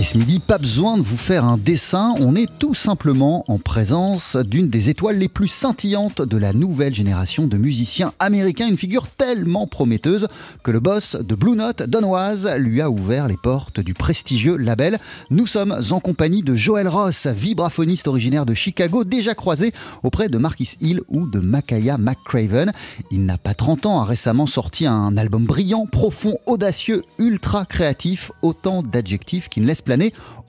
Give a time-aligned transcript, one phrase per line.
[0.00, 3.58] Et ce midi, pas besoin de vous faire un dessin, on est tout simplement en
[3.58, 8.78] présence d'une des étoiles les plus scintillantes de la nouvelle génération de musiciens américains, une
[8.78, 10.28] figure tellement prometteuse
[10.62, 14.56] que le boss de Blue Note, Don Oise, lui a ouvert les portes du prestigieux
[14.56, 14.98] label.
[15.28, 20.38] Nous sommes en compagnie de Joel Ross, vibraphoniste originaire de Chicago, déjà croisé auprès de
[20.38, 22.72] Marquis Hill ou de Makaya McCraven.
[23.10, 28.32] Il n'a pas 30 ans, a récemment sorti un album brillant, profond, audacieux, ultra créatif,
[28.40, 29.89] autant d'adjectifs qui ne laissent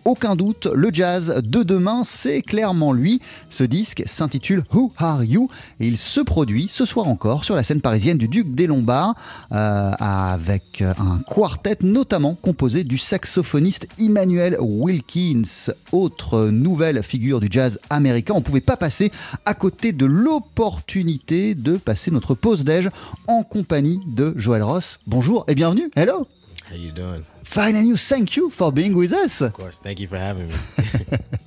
[0.04, 3.22] aucun doute, le jazz de demain, c'est clairement lui.
[3.50, 5.48] Ce disque s'intitule Who Are You?
[5.80, 9.16] Et il se produit ce soir encore sur la scène parisienne du Duc des Lombards
[9.52, 17.80] euh, avec un quartet notamment composé du saxophoniste Emmanuel Wilkins, autre nouvelle figure du jazz
[17.89, 18.33] américain.
[18.36, 19.11] On ne pouvait pas passer
[19.45, 22.89] à côté de l'opportunité de passer notre pause déj
[23.28, 25.00] en compagnie de Joël Ross.
[25.05, 25.92] Bonjour et bienvenue.
[25.95, 26.28] Hello.
[26.72, 27.25] How you doing?
[27.44, 27.97] Fine, and you.
[27.97, 29.41] Thank you for being with us.
[29.41, 29.77] Of course.
[29.77, 30.55] Thank you for having me.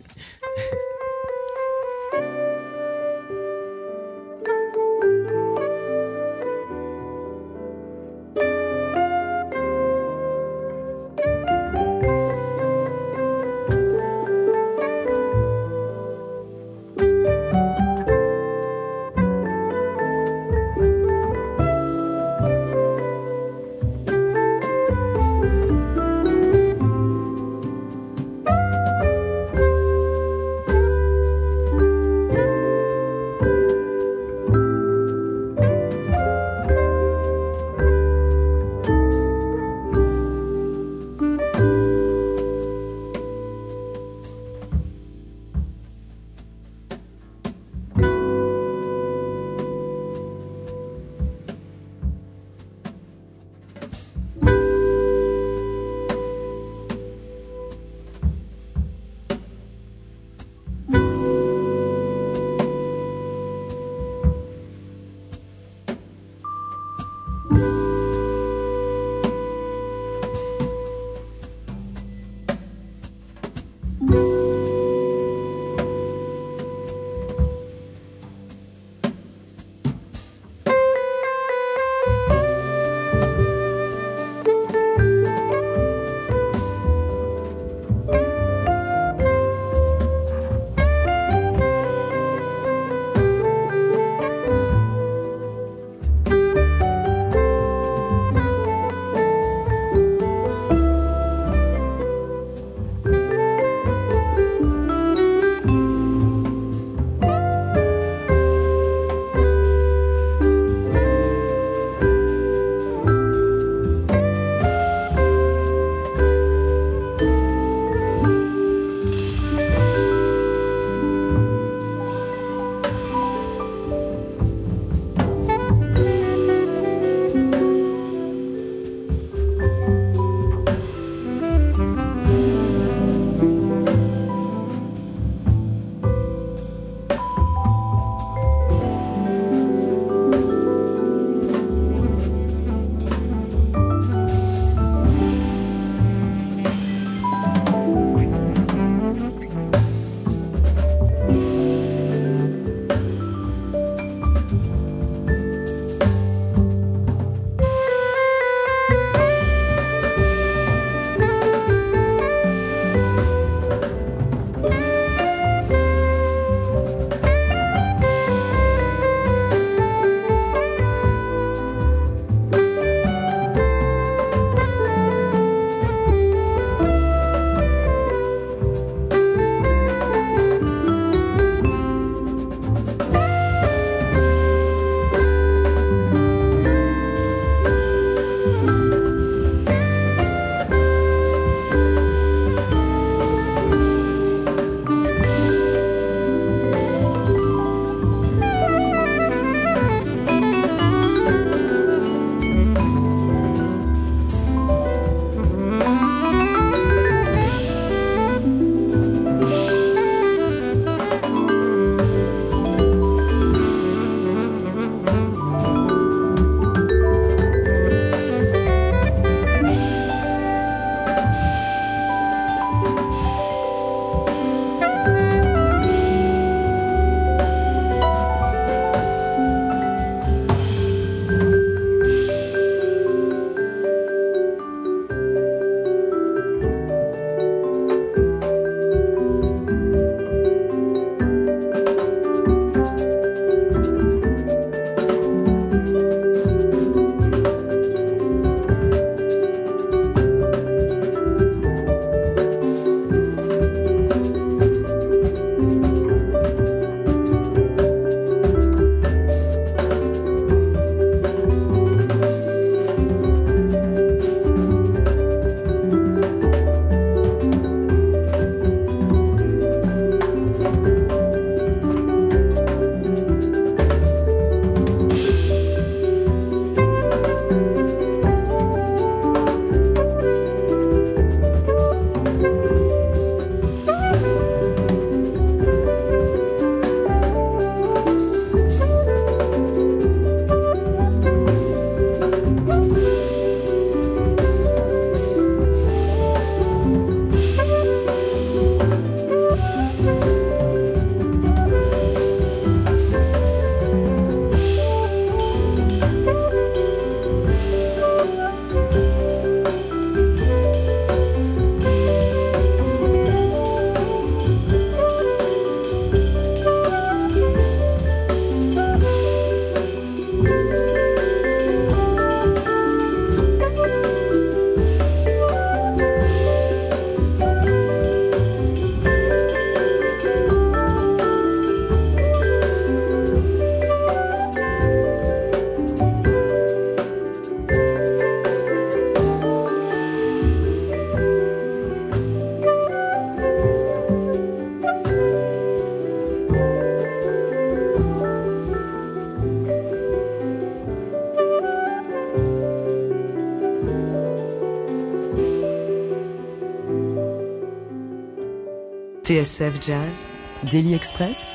[359.25, 360.29] TSF Jazz,
[360.71, 361.55] Daily Express,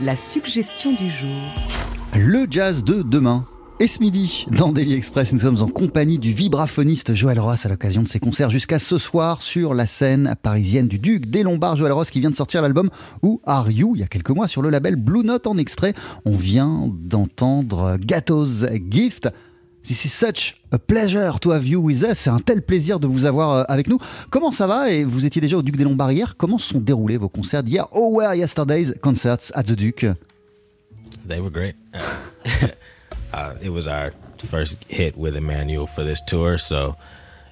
[0.00, 1.42] la suggestion du jour.
[2.16, 3.44] Le jazz de demain.
[3.80, 7.68] Et ce midi, dans Daily Express, nous sommes en compagnie du vibraphoniste Joël Ross à
[7.68, 11.76] l'occasion de ses concerts jusqu'à ce soir sur la scène parisienne du Duc des Lombards.
[11.76, 12.88] Joël Ross qui vient de sortir l'album
[13.22, 15.92] Who Are You il y a quelques mois sur le label Blue Note en extrait.
[16.24, 19.28] On vient d'entendre Gato's Gift.
[19.84, 22.18] This is such a pleasure to have you with us.
[22.18, 23.98] C'est un tel plaisir de vous avoir euh, avec nous.
[24.30, 24.90] Comment ça va?
[24.90, 26.36] Et vous étiez déjà au Duc des Lombards hier.
[26.36, 27.86] Comment se sont déroulés vos concerts d'hier?
[27.92, 30.04] Oh, where yesterday's concerts at the Duc?
[31.26, 31.76] They were great.
[33.32, 34.12] uh, it was our
[34.46, 36.96] first hit with Emmanuel for this tour, so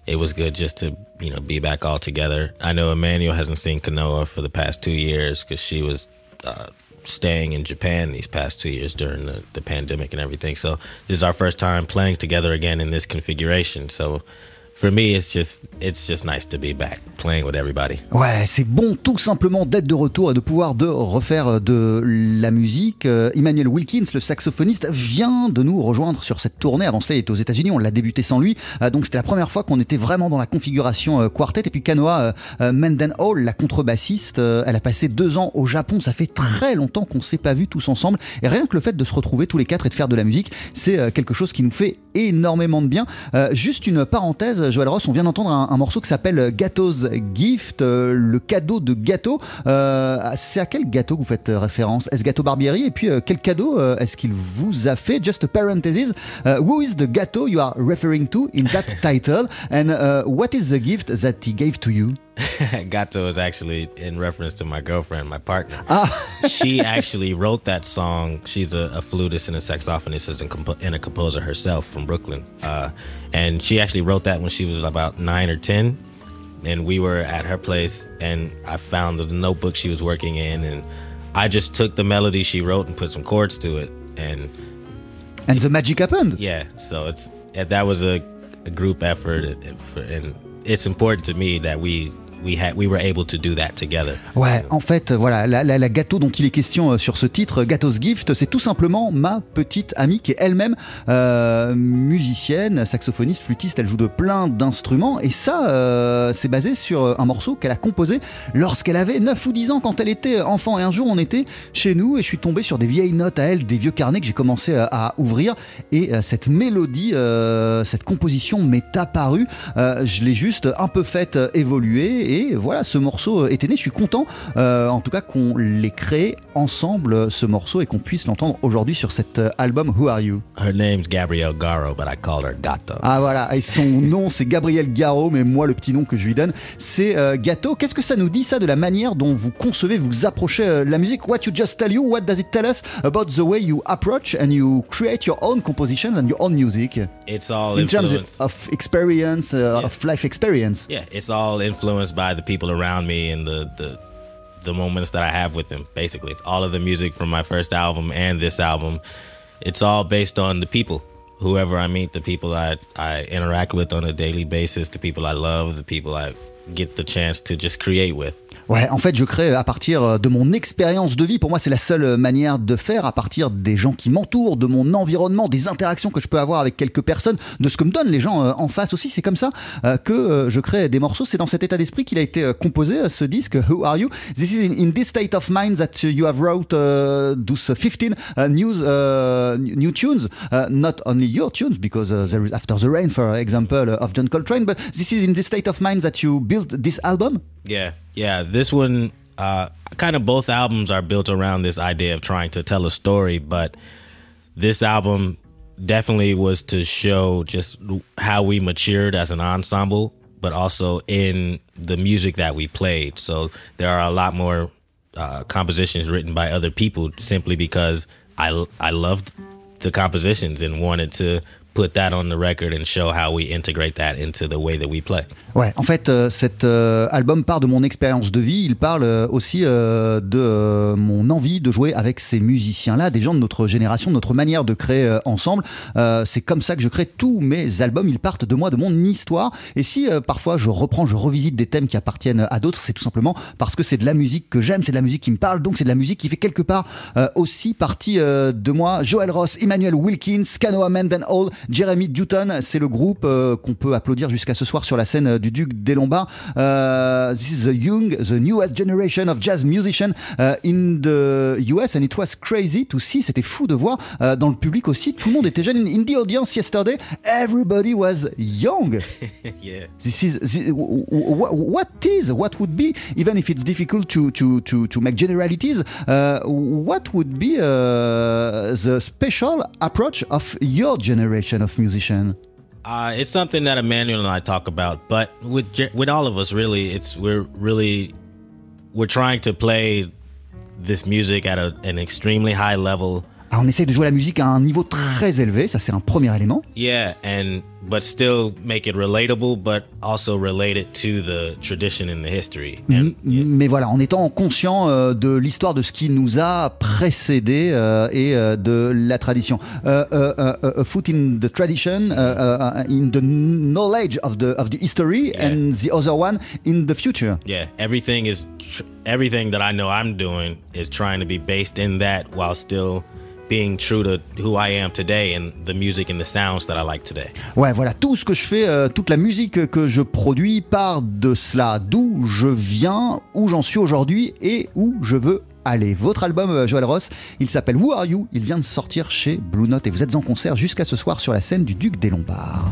[0.06, 2.54] it was good just to you know be back all together.
[2.60, 6.06] I know Emmanuel hasn't seen Kanoa for the past two years because she was
[6.44, 6.68] uh,
[7.06, 10.56] staying in Japan these past two years during the, the pandemic and everything.
[10.56, 10.76] So
[11.06, 13.88] this is our first time playing together again in this configuration.
[13.88, 14.22] So
[14.76, 17.96] for me, it's just it's just nice to be back playing with everybody.
[18.12, 23.06] Ouais, c'est bon tout simplement d'être de retour et de pouvoir refaire de la musique.
[23.06, 26.84] Euh, Emmanuel Wilkins, le saxophoniste, vient de nous rejoindre sur cette tournée.
[26.84, 28.56] Avant cela, il était aux États-Unis, on l'a débuté sans lui.
[28.82, 31.62] Euh, donc c'était la première fois qu'on était vraiment dans la configuration euh, quartet.
[31.64, 35.66] Et puis Kanoa euh, euh, Mendenhall, la contrebassiste, euh, elle a passé deux ans au
[35.66, 36.02] Japon.
[36.02, 38.18] Ça fait très longtemps qu'on ne s'est pas vus tous ensemble.
[38.42, 40.16] Et rien que le fait de se retrouver tous les quatre et de faire de
[40.16, 43.06] la musique, c'est euh, quelque chose qui nous fait énormément de bien.
[43.34, 47.82] Euh, juste une parenthèse, Joël Ross, on vient d'entendre un, morceau qui s'appelle Gato's Gift,
[47.82, 49.40] euh, le cadeau de gâteau.
[49.66, 52.08] Euh, c'est à quel gâteau que vous faites référence?
[52.12, 52.84] Est-ce gâteau Barbieri?
[52.84, 55.22] Et puis quel cadeau est-ce qu'il vous a fait?
[55.22, 56.12] Just a parenthesis.
[56.44, 59.46] Who is the gâteau you are referring to in that title?
[59.70, 62.14] And what is the gift that he gave to you?
[62.90, 65.82] Gato is actually in reference to my girlfriend, my partner.
[65.88, 66.08] Ah,
[66.46, 68.40] she actually wrote that song.
[68.44, 72.44] She's a, a flutist and a saxophonist and, compo- and a composer herself from Brooklyn.
[72.62, 72.90] Uh,
[73.32, 75.96] and she actually wrote that when she was about nine or 10.
[76.64, 80.64] And we were at her place, and I found the notebook she was working in.
[80.64, 80.82] And
[81.34, 83.90] I just took the melody she wrote and put some chords to it.
[84.16, 84.50] And
[85.48, 88.20] and the magic happened yeah, so it's that was a,
[88.64, 89.44] a group effort.
[89.96, 92.12] And it's important to me that we.
[92.46, 94.14] We, had, we were able to do that together.
[94.36, 97.98] Ouais, en fait, voilà, la, gâteau dont il est question euh, sur ce titre, Gato's
[98.00, 100.76] Gift, c'est tout simplement ma petite amie qui est elle-même
[101.08, 107.04] euh, musicienne, saxophoniste, flûtiste, elle joue de plein d'instruments et ça, euh, c'est basé sur
[107.04, 108.20] euh, un morceau qu'elle a composé
[108.54, 110.78] lorsqu'elle avait 9 ou 10 ans quand elle était enfant.
[110.78, 113.38] Et un jour, on était chez nous et je suis tombé sur des vieilles notes
[113.38, 115.54] à elle, des vieux carnets que j'ai commencé à, ouvrir
[115.92, 119.46] et euh, cette mélodie, euh, cette composition m'est apparue.
[119.76, 123.76] Euh, je l'ai juste un peu faite euh, évoluer et voilà, ce morceau était né.
[123.76, 124.26] Je suis content,
[124.56, 128.94] euh, en tout cas, qu'on l'ait créé ensemble, ce morceau, et qu'on puisse l'entendre aujourd'hui
[128.94, 130.42] sur cet euh, album Who Are You?
[130.58, 132.94] Her name's Gabrielle Garo, but I call her Gato.
[133.02, 136.24] Ah voilà, et son nom c'est Gabriel Garot, mais moi le petit nom que je
[136.24, 137.74] lui donne c'est euh, Gâteau.
[137.74, 140.84] Qu'est-ce que ça nous dit ça de la manière dont vous concevez, vous approchez euh,
[140.84, 141.28] la musique?
[141.28, 144.34] What you just tell you, what does it tell us about the way you approach
[144.40, 147.00] and you create your own compositions and your own music?
[147.28, 149.84] It's all in terms of, of experience, uh, Yeah.
[149.86, 154.00] of life experience yeah, it's all influenced by the people around me and the the
[154.62, 155.86] the moments that I have with them.
[155.94, 159.00] Basically, all of the music from my first album and this album,
[159.60, 161.04] it's all based on the people.
[161.38, 165.26] Whoever I meet, the people I I interact with on a daily basis, the people
[165.26, 166.34] I love, the people I
[166.74, 168.40] get the chance to just create with.
[168.68, 171.38] Ouais, en fait, je crée à partir de mon expérience de vie.
[171.38, 174.66] Pour moi, c'est la seule manière de faire, à partir des gens qui m'entourent, de
[174.66, 177.90] mon environnement, des interactions que je peux avoir avec quelques personnes, de ce que me
[177.90, 179.08] donnent les gens euh, en face aussi.
[179.08, 179.50] C'est comme ça
[179.84, 181.24] euh, que euh, je crée des morceaux.
[181.24, 183.96] C'est dans cet état d'esprit qu'il a été euh, composé, euh, ce disque, Who Are
[183.96, 184.08] You?
[184.36, 188.48] This is in, this state of mind that you have wrote uh, those 15 uh,
[188.48, 190.28] news, uh, new tunes.
[190.52, 194.12] Uh, not only your tunes, because uh, there is After the Rain, for example, of
[194.12, 197.40] John Coltrane, but this is in this state of mind that you built this album?
[197.64, 198.42] Yeah, yeah.
[198.42, 202.64] This one, uh, kind of both albums are built around this idea of trying to
[202.64, 203.76] tell a story, but
[204.56, 205.38] this album
[205.84, 207.78] definitely was to show just
[208.18, 213.18] how we matured as an ensemble, but also in the music that we played.
[213.18, 214.70] So there are a lot more
[215.16, 218.06] uh, compositions written by other people simply because
[218.38, 219.32] I I loved
[219.80, 221.40] the compositions and wanted to
[221.76, 224.88] put that on the record and show how we integrate that into the way that
[224.88, 225.26] we play.
[225.56, 228.64] Ouais, en fait, euh, cet euh, album part de mon expérience de vie.
[228.66, 233.38] Il parle euh, aussi de mon envie de jouer avec ces musiciens-là, des gens de
[233.38, 235.62] notre génération, de notre manière de créer ensemble.
[236.24, 238.08] C'est comme ça que je crée tous mes albums.
[238.08, 239.50] Ils partent de moi, de mon histoire.
[239.76, 243.02] Et si parfois je reprends, je revisite des thèmes qui appartiennent à d'autres, c'est tout
[243.02, 245.38] simplement parce que c'est de la musique que j'aime, c'est de la musique qui me
[245.38, 245.62] parle.
[245.62, 246.86] Donc c'est de la musique qui fait quelque part
[247.34, 249.02] aussi partie de moi.
[249.02, 254.30] Joel Ross, Emmanuel Wilkins, Kanoa Mendenhall, Jeremy Dutton, c'est le groupe euh, qu'on peut applaudir
[254.30, 256.28] jusqu'à ce soir sur la scène euh, du Duc des Lombards.
[256.56, 261.96] Uh, this is the young, the newest generation of jazz musicians uh, in the US
[261.96, 263.22] and it was crazy to see.
[263.22, 265.14] C'était fou de voir uh, dans le public aussi.
[265.14, 265.86] Tout le monde était jeune.
[265.86, 269.00] In, the audience yesterday, everybody was young.
[269.62, 269.86] yeah.
[269.98, 274.86] This is this, what is what would be even if it's difficult to to to,
[274.86, 275.82] to make generalities.
[276.06, 281.55] Uh, what would be uh, the special approach of your generation?
[281.62, 282.36] Of musician?
[282.84, 286.52] Uh, it's something that Emmanuel and I talk about, but with with all of us,
[286.52, 288.14] really, it's we're really
[288.94, 290.10] we're trying to play
[290.78, 293.24] this music at a, an extremely high level.
[293.50, 296.00] Alors, on essaye de jouer la musique à un niveau très élevé, ça c'est un
[296.00, 296.62] premier élément.
[296.76, 302.24] Yeah, and but still make it relatable, but also relate it to the tradition and
[302.24, 302.78] the history.
[302.90, 306.70] And, M- Mais voilà, en étant conscient euh, de l'histoire de ce qui nous a
[306.78, 309.58] précédé euh, et euh, de la tradition.
[309.84, 314.36] Euh euh, euh, euh, a foot in the tradition, euh, euh, in the knowledge of
[314.38, 315.46] the of the history, Yeah.
[315.48, 317.38] and the other one in the future.
[317.46, 321.78] yeah, everything is tr- everything that I know I'm doing is trying to be based
[321.78, 323.02] in that while still
[323.48, 326.84] being true to who I am today and the music and the sounds that I
[326.84, 327.32] like today.
[327.56, 331.02] Ouais, voilà, tout ce que je fais, euh, toute la musique que je produis part
[331.02, 335.94] de cela, d'où je viens, où j'en suis aujourd'hui et où je veux aller.
[335.94, 337.10] Votre album, euh, Joël Ross,
[337.40, 338.28] il s'appelle Who Are You?
[338.32, 341.20] Il vient de sortir chez Blue Note et vous êtes en concert jusqu'à ce soir
[341.20, 342.66] sur la scène du Duc des Lombards.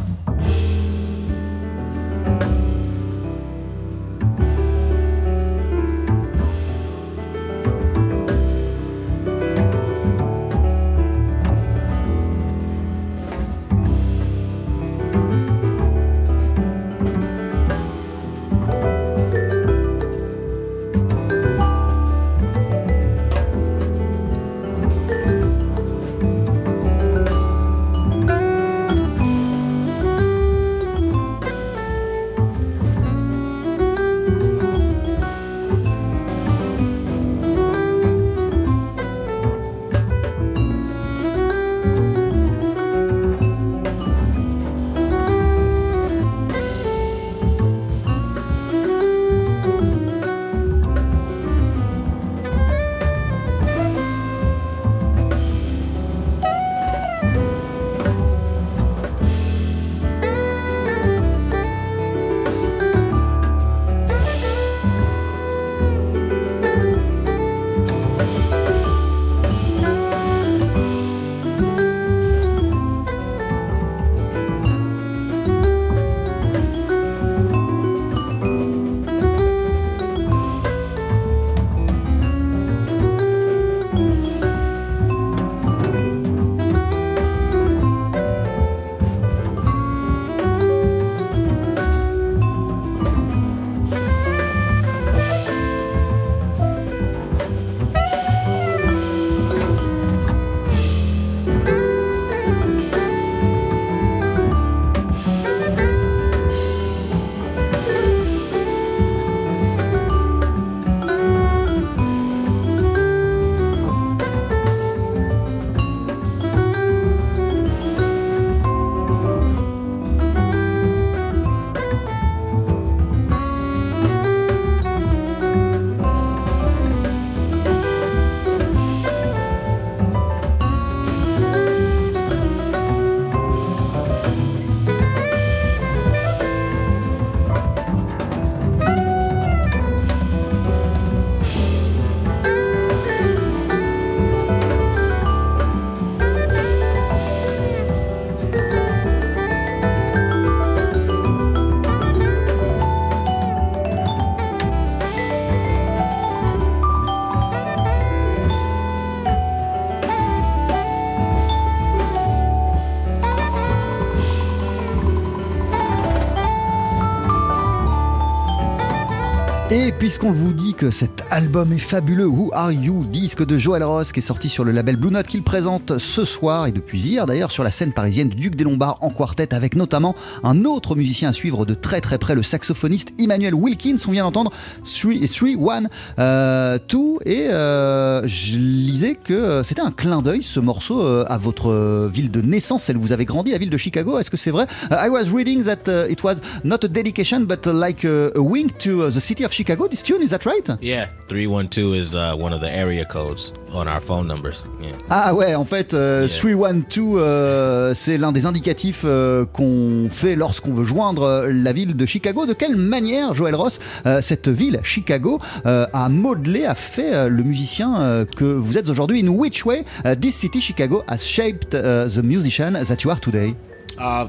[169.76, 173.82] Et puisqu'on vous dit que cet album est fabuleux, Who Are You, disque de Joël
[173.82, 177.00] Ross qui est sorti sur le label Blue Note qu'il présente ce soir et depuis
[177.00, 180.14] hier d'ailleurs sur la scène parisienne du Duc des Lombards en quartet avec notamment
[180.44, 183.96] un autre musicien à suivre de très très près, le saxophoniste Emmanuel Wilkins.
[184.06, 184.52] On vient d'entendre
[184.84, 185.88] 3 1
[186.20, 191.24] euh, 2 et euh, je lisais que euh, c'était un clin d'œil ce morceau euh,
[191.28, 194.20] à votre ville de naissance, celle où vous avez grandi, la ville de Chicago.
[194.20, 194.68] Est-ce que c'est vrai?
[194.92, 199.08] I was reading that it was not a dedication but like a, a wink to
[199.08, 199.63] uh, the city of Chicago.
[199.66, 200.68] Chicago, this tune, is that right?
[200.82, 204.62] Yeah, 312 is uh, one of the area codes on our phone numbers.
[204.78, 204.92] Yeah.
[205.08, 206.38] Ah ouais, en fait, euh, Yeah.
[206.38, 211.96] 312, euh, c'est l'un des indicatifs euh, qu'on fait lorsqu'on veut joindre euh, la ville
[211.96, 212.44] de Chicago.
[212.44, 217.28] De quelle manière, Joël Ross, euh, cette ville, Chicago, euh, a modelé, a fait euh,
[217.30, 219.24] le musicien euh, que vous êtes aujourd'hui?
[219.26, 223.18] In which way uh, this city, Chicago, has shaped uh, the musician that you are
[223.18, 223.54] today?
[223.98, 224.28] Uh,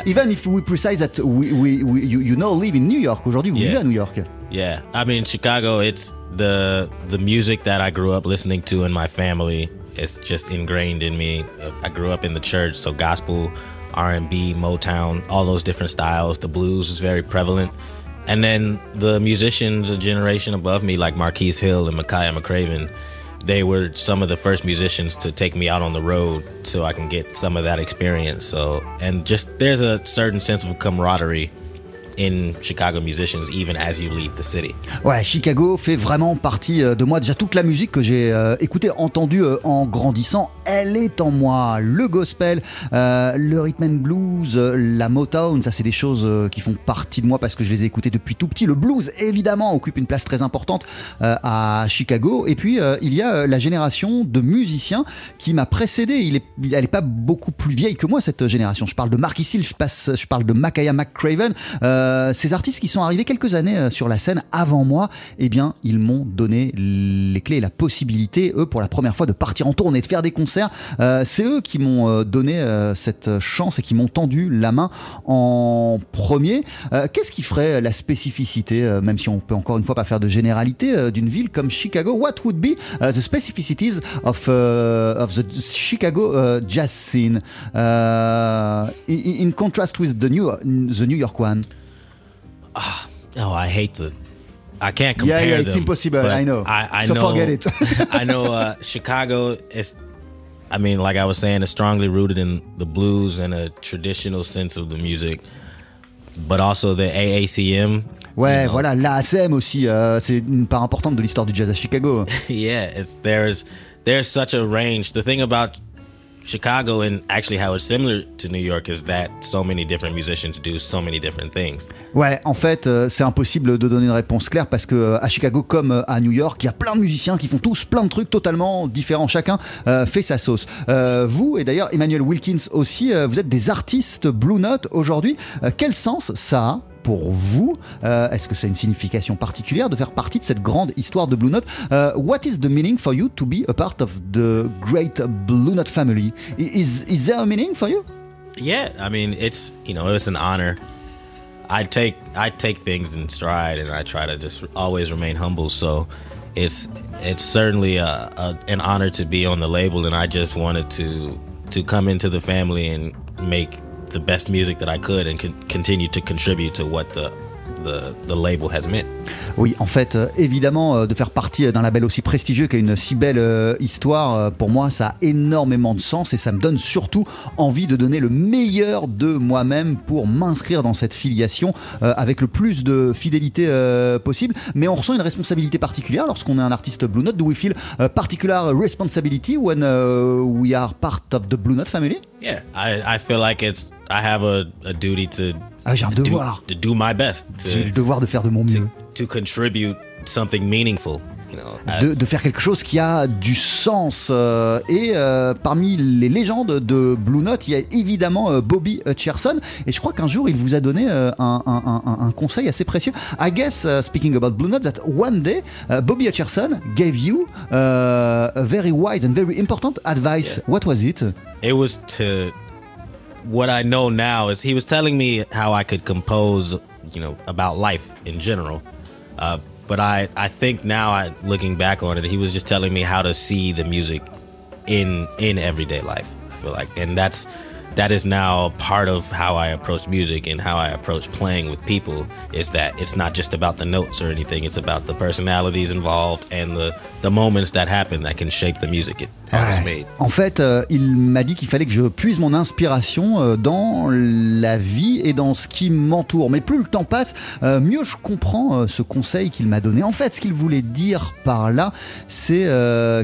[0.06, 3.26] Even if we precise that we, we, we, you, you now live in New York.
[3.26, 3.68] Aujourd'hui, vous Yeah.
[3.68, 4.18] vivez à New York.
[4.50, 5.80] yeah, I mean Chicago.
[5.80, 9.68] It's the the music that I grew up listening to in my family.
[9.96, 11.44] It's just ingrained in me.
[11.82, 13.50] I grew up in the church, so gospel,
[13.94, 16.38] R and B, Motown, all those different styles.
[16.38, 17.70] The blues is very prevalent,
[18.26, 22.88] and then the musicians a generation above me, like Marquise Hill and Micaiah McCraven.
[23.44, 26.84] They were some of the first musicians to take me out on the road so
[26.84, 28.44] I can get some of that experience.
[28.44, 31.50] So, and just there's a certain sense of camaraderie
[32.18, 34.74] in Chicago musicians, even as you leave the city.
[35.04, 37.20] Ouais, Chicago fait vraiment partie euh, de moi.
[37.20, 41.30] Déjà, toute la musique que j'ai euh, écoutée, entendue euh, en grandissant, elle est en
[41.30, 41.80] moi.
[41.80, 47.20] Le gospel, le rhythm and blues, la Motown, ça, c'est des choses qui font partie
[47.20, 48.66] de moi parce que je les ai écoutées depuis tout petit.
[48.66, 50.86] Le blues, évidemment, occupe une place très importante
[51.20, 52.46] à Chicago.
[52.46, 55.04] Et puis, il y a la génération de musiciens
[55.38, 56.14] qui m'a précédé.
[56.14, 58.86] Il est, elle n'est pas beaucoup plus vieille que moi, cette génération.
[58.86, 61.54] Je parle de Mark Hill, je, parle de Makaya McCraven.
[62.34, 65.74] Ces artistes qui sont arrivés quelques années euh, sur la scène avant moi, eh bien,
[65.82, 69.66] ils m'ont donné les clés et la possibilité, eux, pour la première fois, de partir
[69.66, 70.70] en tournée, de faire des concerts.
[71.00, 74.72] Euh, c'est eux qui m'ont euh, donné euh, cette chance et qui m'ont tendu la
[74.72, 74.90] main
[75.26, 76.64] en premier.
[76.92, 80.04] Euh, Qu'est-ce qui ferait la spécificité, euh, même si on peut encore une fois pas
[80.04, 82.12] faire de généralité, euh, d'une ville comme Chicago?
[82.14, 87.40] What would be the specificities of, uh, of the Chicago jazz scene?
[87.74, 91.62] In, in contrast with the New, the New York one?
[93.36, 94.12] Oh, I hate to.
[94.80, 96.64] I can't compare yeah, yeah, it's them, impossible, I know.
[96.66, 97.28] I, I So know.
[97.30, 97.64] forget it.
[98.12, 99.94] I know uh, Chicago is.
[100.72, 104.42] I mean, like I was saying, it's strongly rooted in the blues and a traditional
[104.42, 105.40] sense of the music,
[106.48, 108.02] but also the AACM.
[108.34, 111.68] Ouais, you know, voilà, l'ASM aussi, euh, c'est une part importante de l'histoire du jazz
[111.70, 112.24] à Chicago.
[112.48, 113.64] yeah, it's there's
[114.04, 115.12] there's such a range.
[115.12, 115.78] The thing about
[116.44, 120.58] Chicago and actually how it's similar to New York is that so many different musicians
[120.58, 121.88] do so many different things.
[122.14, 125.28] Ouais, en fait, euh, c'est impossible de donner une réponse claire parce que euh, à
[125.28, 127.84] Chicago comme euh, à New York, il y a plein de musiciens qui font tous
[127.84, 129.28] plein de trucs totalement différents.
[129.28, 129.58] Chacun
[130.06, 130.66] fait sa sauce.
[131.26, 135.36] Vous et d'ailleurs Emmanuel Wilkins aussi, vous êtes des artistes Blue Note aujourd'hui.
[135.76, 140.10] Quel sens ça a pour vous Euh, Est-ce que c'est une signification particulière de faire
[140.12, 141.64] partie de cette grande histoire de Blue Note?
[141.92, 145.74] Euh, What is the meaning for you to be a part of the great Blue
[145.74, 146.32] Note family?
[146.58, 148.04] Is, is there a meaning for you?
[148.58, 150.76] Yeah, I mean, it's you know, it's an honor.
[151.70, 155.70] I take I take things in stride, and I try to just always remain humble.
[155.70, 156.06] So,
[156.54, 156.86] it's
[157.22, 161.38] it's certainly an honor to be on the label, and I just wanted to
[161.70, 163.78] to come into the family and make
[164.12, 167.32] the best music that I could, and con- continue to contribute to what the
[167.82, 169.06] the the label has meant.
[169.56, 172.78] Oui, en fait, euh, évidemment, euh, de faire partie d'un label aussi prestigieux qui a
[172.78, 176.52] une si belle euh, histoire, euh, pour moi, ça a énormément de sens et ça
[176.52, 177.24] me donne surtout
[177.56, 182.46] envie de donner le meilleur de moi-même pour m'inscrire dans cette filiation euh, avec le
[182.46, 184.54] plus de fidélité euh, possible.
[184.74, 187.36] Mais on ressent une responsabilité particulière lorsqu'on est un artiste Blue Note.
[187.36, 192.20] Do we feel a particular responsibility when we are part of the Blue Note family?
[192.40, 196.10] Yeah, I I feel like it's I have a, a duty to Ah, j'ai un
[196.10, 196.62] devoir.
[196.66, 198.88] to do my best J'ai le devoir de faire de mon mieux.
[199.14, 201.18] to contribute something meaningful.
[201.50, 204.28] You know, I- de, de faire quelque chose qui a du sens.
[204.30, 209.02] euh, et euh, parmi les légendes de Blue Note, il y a évidemment euh, Bobby
[209.04, 209.60] Hutcherson.
[209.86, 212.84] Et je crois qu'un jour, il vous a donné un, un- un- un conseil assez
[212.84, 213.12] précieux.
[213.38, 217.46] I guess, uh, speaking about Blue Note, that one day, uh, Bobby Hutcherson gave you
[217.70, 220.56] uh, a very wise and very important advice.
[220.56, 220.72] Yeah.
[220.72, 221.22] What was it?
[221.62, 222.50] it was to
[223.44, 226.72] what I know now is he was telling me how I could compose,
[227.12, 228.82] you know, about life in general.
[229.38, 232.92] Uh, but I, I think now, I looking back on it, he was just telling
[232.92, 234.22] me how to see the music
[234.86, 236.32] in in everyday life.
[236.50, 237.46] I feel like, and that's
[237.96, 241.84] that is now part of how I approach music and how I approach playing with
[241.84, 242.26] people.
[242.52, 246.46] Is that it's not just about the notes or anything; it's about the personalities involved
[246.52, 249.84] and the the moments that happen that can shape the music it has Ouais.
[249.84, 250.06] made.
[250.18, 254.08] En fait, euh, il m'a dit qu'il fallait que je puise mon inspiration euh, dans
[254.10, 256.50] la vie et dans ce qui m'entoure.
[256.50, 260.02] Mais plus le temps passe, euh, mieux je comprends ce conseil qu'il m'a donné.
[260.02, 261.92] En fait, ce qu'il voulait dire par là,
[262.28, 262.66] c'est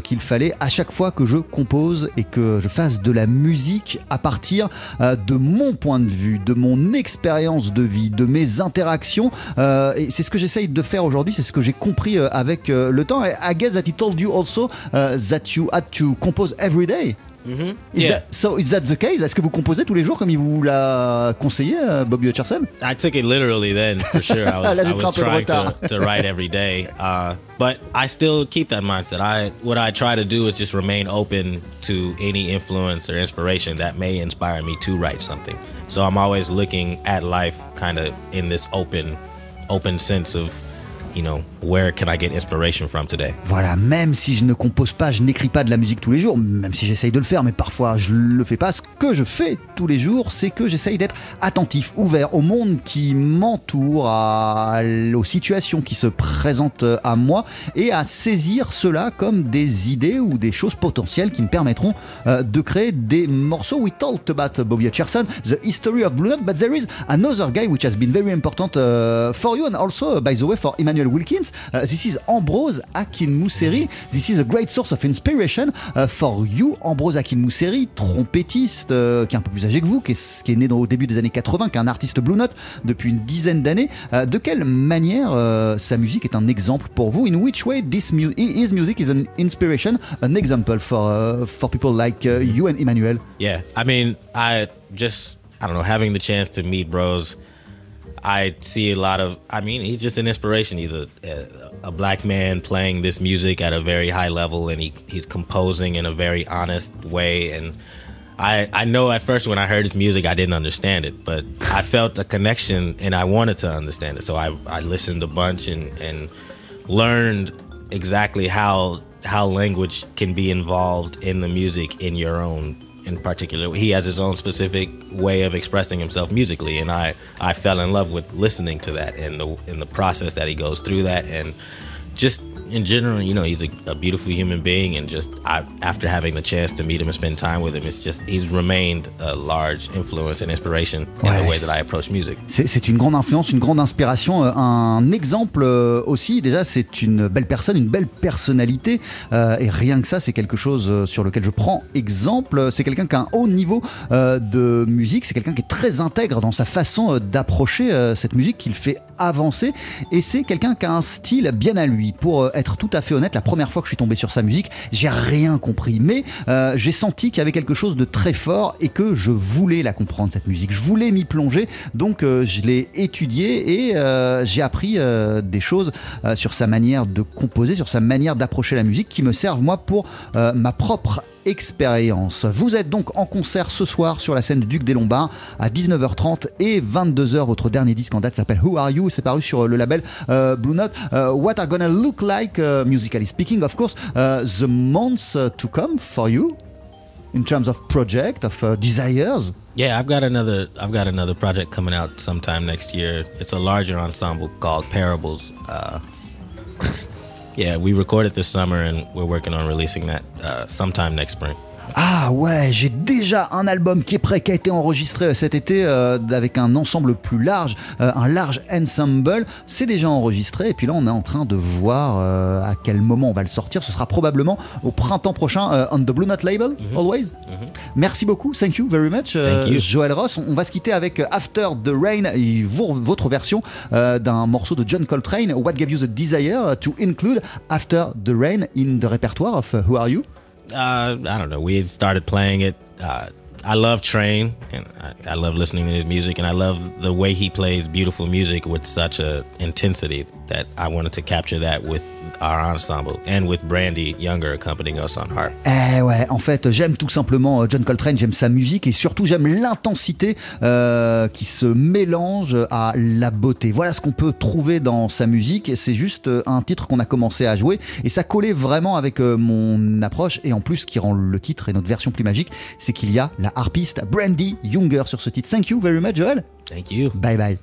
[0.05, 3.99] qu'il fallait à chaque fois que je compose et que je fasse de la musique
[4.11, 4.58] à partir
[5.01, 9.31] euh, de mon point de vue, de mon expérience de vie, de mes interactions.
[9.59, 12.29] Euh, et c'est ce que j'essaye de faire aujourd'hui, c'est ce que j'ai compris euh,
[12.31, 13.25] avec le temps.
[13.25, 17.17] I guess that he told you also that you had to compose every day.
[17.49, 17.97] Mm-hmm.
[17.97, 18.09] Is Yeah.
[18.11, 20.39] that, so is that the case Est-ce que vous composez tous les jours comme il
[20.39, 24.47] vous l'a conseillé, euh, Bobby Hutcherson I took it literally then, for sure.
[24.47, 26.89] I was, Là, I was un peu de trying to, to write every day.
[26.99, 29.21] Uh, but I still keep that mindset.
[29.21, 33.77] I What I try to do is just remain open to any influence or inspiration
[33.79, 35.57] that may inspire me to write something.
[35.87, 39.17] So I'm always looking at life kind of in this open,
[39.71, 40.53] open sense of,
[41.15, 43.35] you know, where can I get inspiration from today?
[43.45, 46.21] Voilà, même si je ne compose pas, je n'écris pas de la musique tous les
[46.21, 49.15] jours, même si j'essaye de le faire, mais parfois je le fais pas, ce que
[49.15, 54.05] je fais tous les jours, c'est que j'essaye d'être attentif, ouvert au monde qui m'entoure,
[55.15, 57.45] aux situations qui se présentent à moi,
[57.77, 61.95] et à saisir cela comme des idées ou des choses potentielles qui me permettront
[62.27, 63.81] euh, de créer des morceaux.
[63.81, 67.67] We talked about Bobby Hutcherson, the history of Blue Note, but there is another guy
[67.67, 70.75] which has been very important uh, for you and also, uh, by the way, for
[70.79, 71.53] Emmanuel Wilkins.
[71.73, 73.89] Uh, this is Ambrose Akinmuseri.
[74.11, 76.77] This is a great source of inspiration uh, for you.
[76.81, 80.69] Ambrose Akinmuseri, trompettiste, euh, qui est un peu plus âgé que vous, qui est, né
[80.71, 83.89] au début des années 80, qui est un artiste Blue Note depuis une dizaine d'années.
[84.13, 87.27] Euh, de quelle manière euh, sa musique est un exemple pour vous?
[87.27, 91.93] In which way this his music is an inspiration, an example for uh, for people
[91.93, 93.19] like uh, you and Emmanuel?
[93.39, 97.37] Yeah, I mean, I just I don't know having the chance to meet Bros.
[98.23, 99.39] I see a lot of.
[99.51, 100.79] I mean, he's just an inspiration.
[100.79, 104.81] He's a, a a black man playing this music at a very high level, and
[104.81, 107.53] he he's composing in a very honest way.
[107.53, 107.77] And
[108.39, 111.45] I I know at first when I heard his music, I didn't understand it, but
[111.61, 114.25] I felt a connection, and I wanted to understand it.
[114.25, 116.29] So I I listened a bunch and and
[116.87, 117.53] learned
[117.91, 122.77] exactly how how language can be involved in the music in your own
[123.09, 123.75] in particular.
[123.75, 127.93] He has his own specific way of expressing himself musically and i i fell in
[127.93, 131.25] love with listening to that and the in the process that he goes through that
[131.25, 131.55] and
[132.19, 136.07] just in general you know he's a, a beautiful human being and just I, after
[136.07, 139.09] having the chance to meet him and spend time with him it's just he's remained
[139.21, 142.67] a large influence and inspiration in Ouais, the way c'est- that i approach music C'est
[142.67, 146.43] c'est une grande influence, une grande inspiration, euh, un exemple euh, aussi.
[146.43, 149.01] Déjà, c'est une belle personne, une belle personnalité.
[149.33, 152.69] euh, et rien que ça, c'est quelque chose sur lequel je prends exemple.
[152.73, 155.25] C'est quelqu'un qui a un haut niveau euh, de musique.
[155.25, 158.99] C'est quelqu'un qui est très intègre dans sa façon d'approcher euh, cette musique, qu'il fait
[159.19, 159.73] avancer.
[160.13, 162.13] Et c'est quelqu'un qui a un style bien à lui.
[162.13, 164.31] Pour euh, être tout à fait honnête, la première fois que je suis tombé sur
[164.31, 165.99] sa musique, j'ai rien compris.
[166.01, 169.31] Mais euh, j'ai senti qu'il y avait quelque chose de très fort et que je
[169.31, 170.73] voulais la comprendre, cette musique.
[170.73, 171.69] Je voulais m'y plonger.
[171.95, 173.95] Donc euh, je l'ai étudiée et
[174.45, 174.99] j'ai appris
[175.43, 175.93] des choses
[176.35, 179.79] sur sa manière de composer, sur sa manière d'approcher la musique qui me servent moi
[179.79, 182.45] pour ma propre expérience.
[182.45, 185.69] Vous êtes donc en concert ce soir sur la scène du Duc des Lombards à
[185.69, 187.47] 19h30 et 22h.
[187.47, 189.11] Votre dernier disque en date s'appelle Who Are You?
[189.11, 190.93] C'est paru sur le label euh, Blue Note.
[191.13, 195.49] Euh, what are gonna look like, uh, musically speaking, of course, uh, the months uh,
[195.57, 196.57] to come for you
[197.35, 200.67] in terms of project, of uh, desires Yeah, I've got another.
[200.81, 203.25] I've got another project coming out sometime next year.
[203.39, 205.53] It's a larger ensemble called Parables.
[207.59, 211.57] Yeah, we recorded this summer, and we're working on releasing that uh, sometime next spring.
[211.95, 215.85] Ah ouais, j'ai déjà un album qui est prêt, qui a été enregistré cet été
[215.85, 219.47] euh, avec un ensemble plus large, euh, un large ensemble.
[219.67, 223.01] C'est déjà enregistré et puis là on est en train de voir euh, à quel
[223.01, 223.83] moment on va le sortir.
[223.83, 227.27] Ce sera probablement au printemps prochain on the Blue Note label, always.
[227.97, 229.79] Merci beaucoup, thank you very much, you.
[229.79, 230.39] Joël Ross.
[230.39, 235.07] On va se quitter avec After the Rain, et votre version d'un morceau de John
[235.07, 239.75] Coltrane, What Gave You the Desire to include After the Rain in the repertoire of
[239.89, 240.23] Who Are You?
[240.73, 241.61] Uh, I don't know.
[241.61, 242.77] We started playing it.
[243.01, 243.29] Uh,
[243.65, 247.13] I love Train, and I, I love listening to his music, and I love the
[247.13, 251.81] way he plays beautiful music with such a intensity that I wanted to capture that
[251.83, 252.03] with
[252.41, 255.53] our ensemble and with Brandy Younger accompanying us on harp.
[255.67, 259.27] Eh ouais, en fait, j'aime tout simplement euh, John Coltrane, j'aime sa musique et surtout
[259.27, 263.73] j'aime l'intensité euh, qui se mélange à la beauté.
[263.73, 265.73] Voilà ce qu'on peut trouver dans sa musique.
[265.75, 269.21] C'est juste euh, un titre qu'on a commencé à jouer et ça collait vraiment avec
[269.21, 270.41] mon approche.
[270.45, 273.11] Et en plus, ce qui rend le titre et notre version plus magique, c'est qu'il
[273.11, 275.49] y a la harpiste Brandy Younger sur ce titre.
[275.49, 276.45] Thank you very much, Joel.
[276.67, 277.11] Thank you.
[277.15, 277.59] Bye bye.